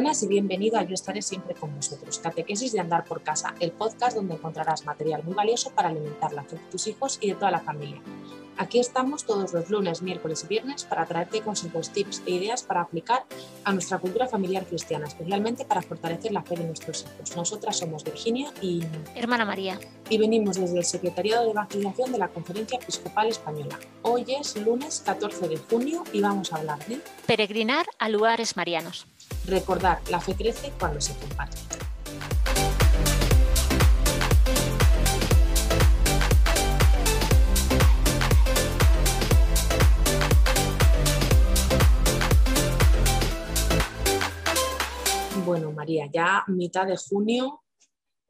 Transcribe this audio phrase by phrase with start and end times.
[0.00, 3.70] buenas y bienvenido a Yo estaré siempre con vosotros, Catequesis de Andar por Casa, el
[3.70, 7.34] podcast donde encontrarás material muy valioso para alimentar la fe de tus hijos y de
[7.34, 8.00] toda la familia.
[8.56, 12.80] Aquí estamos todos los lunes, miércoles y viernes para traerte consejos, tips e ideas para
[12.80, 13.24] aplicar
[13.64, 17.36] a nuestra cultura familiar cristiana, especialmente para fortalecer la fe de nuestros hijos.
[17.36, 18.82] Nosotras somos Virginia y...
[19.14, 19.78] Hermana María.
[20.08, 23.78] Y venimos desde el Secretariado de Evangelización de la Conferencia Episcopal Española.
[24.00, 27.00] Hoy es lunes 14 de junio y vamos a hablar de...
[27.26, 29.06] Peregrinar a lugares marianos.
[29.46, 31.56] Recordar, la fe crece cuando se comparte.
[45.44, 47.62] Bueno, María, ya mitad de junio,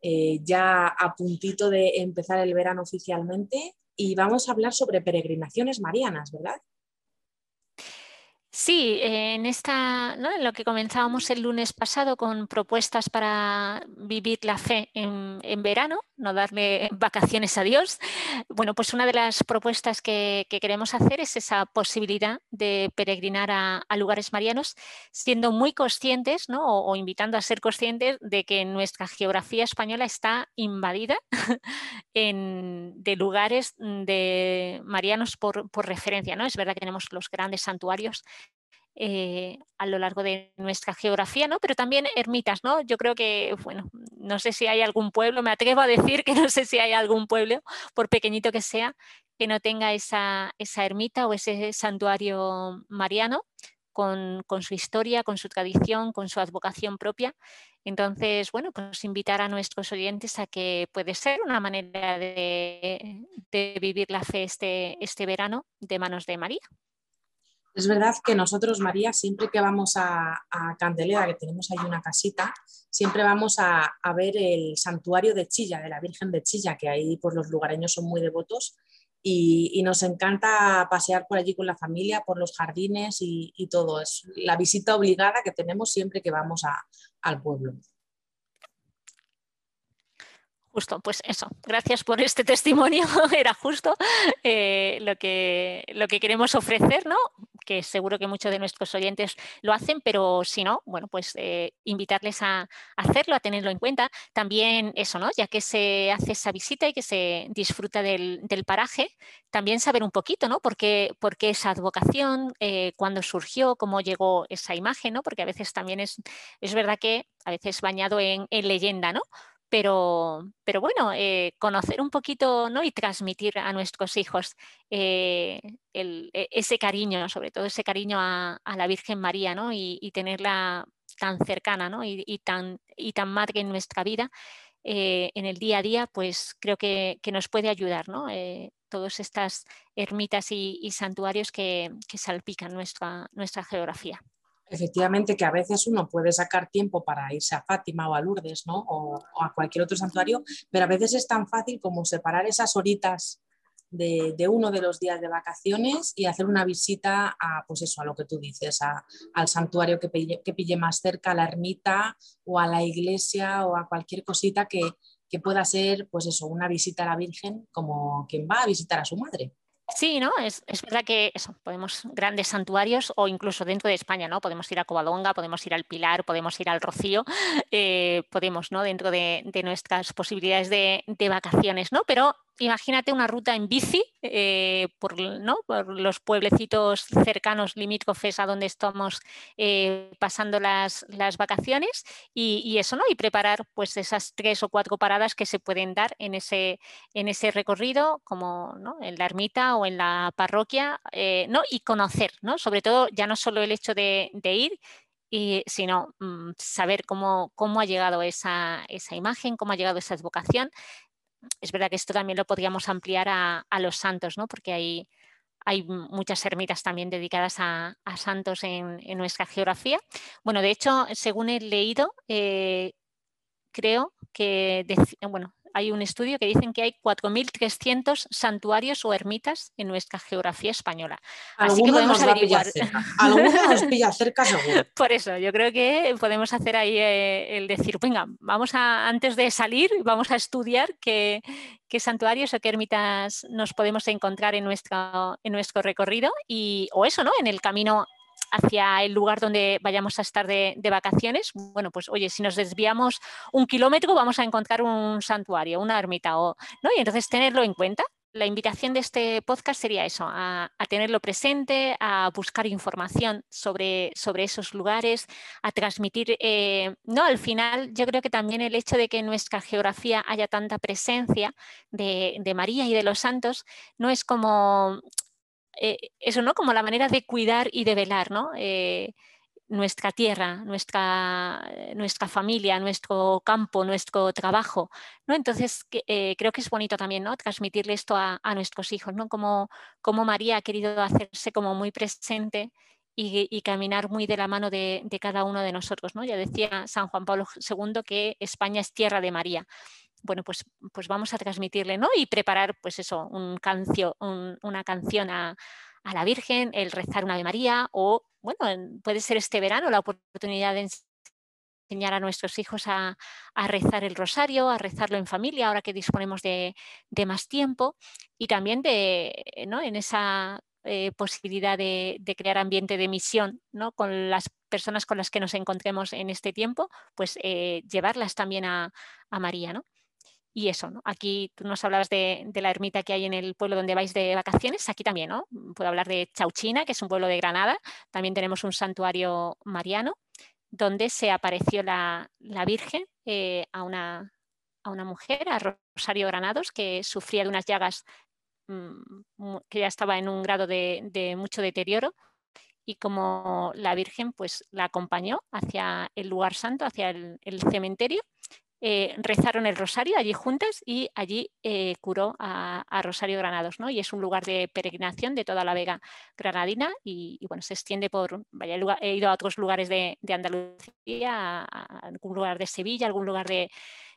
[0.01, 5.81] eh, ya a puntito de empezar el verano oficialmente y vamos a hablar sobre peregrinaciones
[5.81, 6.57] marianas, ¿verdad?
[8.53, 10.29] Sí, en esta, ¿no?
[10.33, 16.01] en lo que comenzábamos el lunes pasado con propuestas para vivir la fe en, verano,
[16.17, 18.01] no darle vacaciones a Dios.
[18.48, 23.97] Bueno, pues una de las propuestas que, queremos hacer es esa posibilidad de peregrinar a,
[23.97, 24.75] lugares marianos,
[25.12, 26.67] siendo muy conscientes, ¿no?
[26.67, 31.17] o, invitando a ser conscientes de que nuestra geografía española está invadida
[32.14, 36.36] de lugares de marianos por, por referencia.
[36.36, 36.47] ¿no?
[36.47, 38.25] Es verdad que tenemos los grandes santuarios
[38.97, 41.59] eh, a lo largo de nuestra geografía, ¿no?
[41.61, 42.83] Pero también ermitas, ¿no?
[42.83, 46.34] Yo creo que, bueno, no sé si hay algún pueblo, me atrevo a decir que
[46.48, 47.62] no sé si hay algún pueblo,
[47.95, 48.95] por pequeñito que sea,
[49.39, 53.42] que no tenga esa, esa ermita o ese santuario mariano
[53.92, 57.34] con, su historia, con su tradición, con su advocación propia.
[57.84, 63.27] Entonces, bueno, pues invitar a nuestros oyentes a que puede ser una manera de,
[63.80, 66.61] vivir la fe este, este verano de manos de María.
[67.72, 70.41] Es verdad que nosotros, María, siempre que vamos a,
[70.78, 72.52] Candelera, que tenemos ahí una casita,
[72.91, 77.17] siempre vamos a, ver el santuario de Chilla, de la Virgen de Chilla, que ahí
[77.17, 78.77] pues, los lugareños son muy devotos
[79.23, 84.01] y, nos encanta pasear por allí con la familia, por los jardines y, todo.
[84.01, 86.63] Es la visita obligada que tenemos siempre que vamos
[87.23, 87.75] al pueblo.
[90.73, 91.48] Justo, pues eso.
[91.67, 93.05] Gracias por este testimonio.
[93.36, 93.97] Era justo
[94.42, 97.17] eh, lo, que, lo que queremos ofrecer, ¿no?
[97.65, 101.73] Que seguro que muchos de nuestros oyentes lo hacen, pero si no, bueno, pues eh,
[101.85, 104.11] invitarles a hacerlo, a tenerlo en cuenta.
[104.33, 105.31] También eso, ¿no?
[105.37, 109.17] Ya que se hace esa visita y que se disfruta del, paraje,
[109.51, 110.61] también saber un poquito, ¿no?
[110.61, 111.11] ¿Por qué,
[111.41, 112.53] esa advocación?
[112.61, 113.77] Eh, ¿Cuándo surgió?
[113.77, 115.15] ¿Cómo llegó esa imagen?
[115.15, 115.23] ¿no?
[115.23, 116.17] Porque a veces también es,
[116.61, 119.23] es verdad que a veces bañado en leyenda, ¿no?
[119.70, 122.83] Pero, pero bueno, eh, conocer un poquito ¿no?
[122.83, 124.57] y transmitir a nuestros hijos
[124.91, 125.61] eh,
[125.95, 129.73] e, ese cariño, sobre todo ese cariño a, la Virgen María ¿no?
[129.73, 130.85] y, tenerla
[131.19, 132.03] tan cercana ¿no?
[132.05, 134.31] y, tan, y tan madre en nuestra vida,
[134.82, 138.26] eh, en el día a día, pues creo que, nos puede ayudar ¿no?
[138.88, 144.20] todas estas ermitas y, santuarios que, que salpican nuestra, nuestra geografía
[144.70, 148.62] efectivamente que a veces uno puede sacar tiempo para irse a Fátima o a Lourdes
[148.67, 148.85] ¿no?
[148.88, 153.43] o, a cualquier otro santuario, pero a veces es tan fácil como separar esas horitas
[153.91, 158.05] de, uno de los días de vacaciones y hacer una visita a, pues eso, a
[158.05, 158.79] lo que tú dices,
[159.35, 163.67] al santuario que pille, que pille, más cerca, a la ermita o a la iglesia
[163.67, 164.81] o a cualquier cosita que,
[165.29, 169.00] que pueda ser, pues eso, una visita a la Virgen como quien va a visitar
[169.00, 169.55] a su madre.
[169.96, 170.31] Sí, ¿no?
[170.43, 174.40] Es, verdad que eso, podemos grandes santuarios o incluso dentro de España, ¿no?
[174.40, 177.25] Podemos ir a Covadonga, podemos ir al Pilar, podemos ir al Rocío,
[177.70, 178.82] eh, podemos, ¿no?
[178.82, 182.02] Dentro de, nuestras posibilidades de, de, vacaciones, ¿no?
[182.06, 189.21] Pero imagínate una ruta en bici eh, por, los pueblecitos cercanos, limítrofes a donde estamos
[189.56, 191.06] eh, pasando las,
[191.38, 192.05] vacaciones
[192.35, 193.03] y, eso, ¿no?
[193.09, 196.79] Y preparar pues esas tres o cuatro paradas que se pueden dar en ese,
[197.15, 201.62] en ese recorrido, como en la ermita o en la parroquia, eh, ¿no?
[201.71, 202.59] Y conocer, ¿no?
[202.59, 204.79] Sobre todo ya no solo el hecho de, ir,
[205.67, 210.71] sino mm, saber cómo, cómo ha llegado esa, esa, imagen, cómo ha llegado esa advocación,
[211.61, 214.47] es verdad que esto también lo podríamos ampliar a, los santos, ¿no?
[214.47, 215.09] porque hay,
[215.65, 219.99] hay muchas ermitas también dedicadas a, santos en, nuestra geografía.
[220.45, 222.93] Bueno, de hecho, según he leído, eh,
[223.73, 224.85] creo que,
[225.29, 230.70] bueno, hay un estudio que dicen que hay 4.300 santuarios o ermitas en nuestra geografía
[230.70, 231.19] española.
[231.56, 232.67] Así que podemos averiguar.
[233.19, 234.84] Algunos nos pilla cerca seguro.
[234.94, 239.37] Por eso, yo creo que podemos hacer ahí eh, el decir, venga, vamos a, antes
[239.37, 241.43] de salir, vamos a estudiar qué,
[241.99, 247.25] santuarios o qué ermitas nos podemos encontrar en nuestro, en nuestro recorrido y, o eso,
[247.25, 247.32] ¿no?
[247.40, 248.06] En el camino
[248.50, 253.20] hacia el lugar donde vayamos a estar de, vacaciones, bueno, pues oye, si nos desviamos
[253.52, 256.91] un kilómetro vamos a encontrar un santuario, una ermita, o, ¿no?
[256.97, 261.97] Y entonces tenerlo en cuenta la invitación de este podcast sería eso, a, tenerlo presente,
[261.99, 265.26] a buscar información sobre, sobre esos lugares,
[265.62, 269.26] a transmitir, eh, no, al final yo creo que también el hecho de que en
[269.26, 271.55] nuestra geografía haya tanta presencia
[271.91, 273.64] de, María y de los santos,
[273.96, 275.00] no es como
[275.81, 276.53] eh, eso, ¿no?
[276.55, 278.50] Como la manera de cuidar y de velar, ¿no?
[278.56, 279.15] Eh,
[279.69, 284.91] nuestra tierra, nuestra, eh, nuestra familia, nuestro campo, nuestro trabajo.
[285.27, 285.35] ¿no?
[285.35, 287.37] Entonces, creo que es bonito también ¿no?
[287.37, 289.29] transmitirle esto a, nuestros hijos, ¿no?
[289.29, 289.71] como,
[290.03, 292.73] como, María ha querido hacerse como muy presente
[293.15, 296.15] y, caminar muy de la mano de, cada uno de nosotros.
[296.15, 296.25] ¿no?
[296.25, 299.67] Ya decía San Juan Pablo II que España es tierra de María.
[300.22, 302.08] Bueno, pues, pues vamos a transmitirle ¿no?
[302.17, 305.56] y preparar pues eso, una canción a,
[306.05, 309.99] a la Virgen, el rezar una Ave María o, bueno, puede ser este verano la
[310.00, 310.88] oportunidad de
[311.90, 313.17] enseñar a nuestros hijos a,
[313.67, 316.75] rezar el rosario, a rezarlo en familia, ahora que disponemos de,
[317.26, 317.96] más tiempo
[318.38, 319.81] y también de, ¿no?
[319.82, 323.93] en esa eh, posibilidad de, crear ambiente de misión ¿no?
[323.93, 328.64] con las personas con las que nos encontremos en este tiempo, pues eh, llevarlas también
[328.64, 328.93] a,
[329.31, 329.72] a María.
[329.72, 329.84] ¿no?
[330.52, 331.00] Y eso, ¿no?
[331.05, 334.35] Aquí tú nos hablabas de, la ermita que hay en el pueblo donde vais de
[334.35, 335.47] vacaciones, aquí también, ¿no?
[335.76, 337.79] Puedo hablar de Chauchina, que es un pueblo de Granada,
[338.11, 340.14] también tenemos un santuario mariano,
[340.70, 342.31] donde se apareció la,
[342.67, 344.32] Virgen eh, a, una,
[344.82, 348.05] a, una, mujer, a Rosario Granados, que sufría de unas llagas
[348.67, 352.14] mm, que ya estaba en un grado de, mucho deterioro,
[352.85, 358.20] y como la Virgen pues la acompañó hacia el lugar santo, hacia el cementerio,
[358.81, 363.91] eh, rezaron el rosario allí juntas y allí eh, curó a, Rosario Granados, ¿no?
[363.91, 366.00] Y es un lugar de peregrinación de toda la Vega
[366.37, 371.85] granadina y, bueno, se extiende por, vaya, he ido a otros lugares de, Andalucía, a,
[372.03, 373.71] algún lugar de Sevilla, algún lugar de,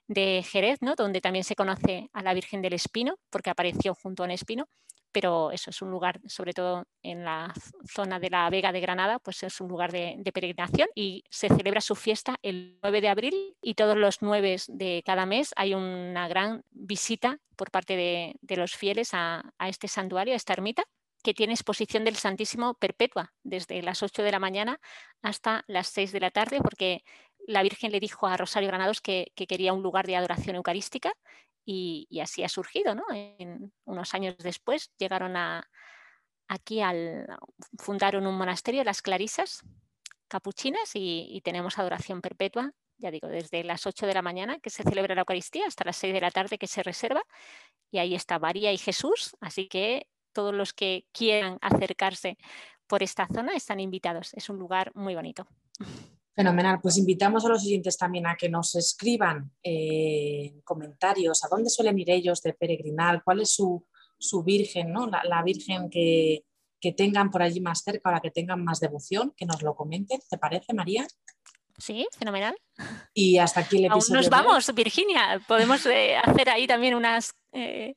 [0.08, 0.96] de Jerez, ¿no?
[0.96, 4.68] Donde también se conoce a la Virgen del Espino, porque apareció junto a un espino
[5.14, 7.54] pero eso es un lugar, sobre todo en la
[7.88, 11.80] zona de la Vega de Granada, pues es un lugar de, peregrinación y se celebra
[11.80, 16.28] su fiesta el 9 de abril y todos los 9 de cada mes hay una
[16.28, 20.84] gran visita por parte de, los fieles a, este santuario, a esta ermita
[21.24, 24.80] que tiene exposición del Santísimo perpetua desde las 8 de la mañana
[25.22, 27.04] hasta las 6 de la tarde, porque
[27.48, 31.14] la Virgen le dijo a Rosario Granados que, que quería un lugar de adoración eucarística
[31.66, 33.04] y, así ha surgido, ¿no?
[33.12, 35.70] En, unos años después llegaron a,
[36.48, 37.28] aquí al,
[37.78, 39.64] fundaron un monasterio, las Clarisas
[40.28, 44.84] Capuchinas, y, tenemos adoración perpetua, ya digo, desde las 8 de la mañana que se
[44.84, 47.24] celebra la Eucaristía hasta las 6 de la tarde que se reserva,
[47.92, 52.38] y ahí está María y Jesús, así que todos los que quieran acercarse
[52.88, 55.48] por esta zona están invitados, es un lugar muy bonito.
[56.36, 61.70] Fenomenal, pues invitamos a los oyentes también a que nos escriban eh, comentarios a dónde
[61.70, 63.86] suelen ir ellos de peregrinal, cuál es su,
[64.44, 65.08] virgen, ¿no?
[65.08, 66.44] la, virgen que,
[66.98, 70.20] tengan por allí más cerca o la que tengan más devoción, que nos lo comenten,
[70.28, 71.06] ¿te parece, María?
[71.78, 72.56] Sí, fenomenal.
[73.14, 74.16] Y hasta aquí el episodio.
[74.16, 75.40] nos vamos, Virginia.
[75.48, 77.94] Podemos eh, hacer ahí también unas, eh,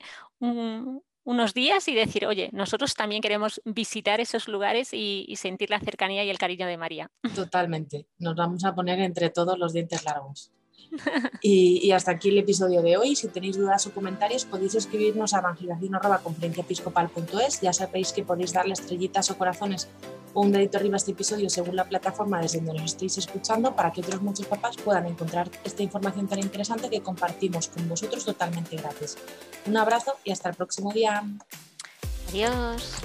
[1.27, 6.23] unos días y decir, oye, nosotros también queremos visitar esos lugares y, sentir la cercanía
[6.25, 7.11] y el cariño de María.
[7.35, 10.53] Totalmente, nos vamos a poner entre todos los dientes largos.
[11.43, 13.17] Y, hasta aquí el episodio de hoy.
[13.17, 17.61] Si tenéis dudas o comentarios, podéis escribirnos a evangelización.es.
[17.61, 19.89] Ya sabéis que podéis darle estrellitas o corazones
[20.37, 23.75] o un dedito arriba a este episodio según la plataforma desde donde nos estéis escuchando
[23.75, 28.23] para que otros muchos papás puedan encontrar esta información tan interesante que compartimos con vosotros
[28.23, 29.17] totalmente gratis.
[29.65, 31.25] Un abrazo y hasta el próximo día.
[32.29, 33.01] Adiós.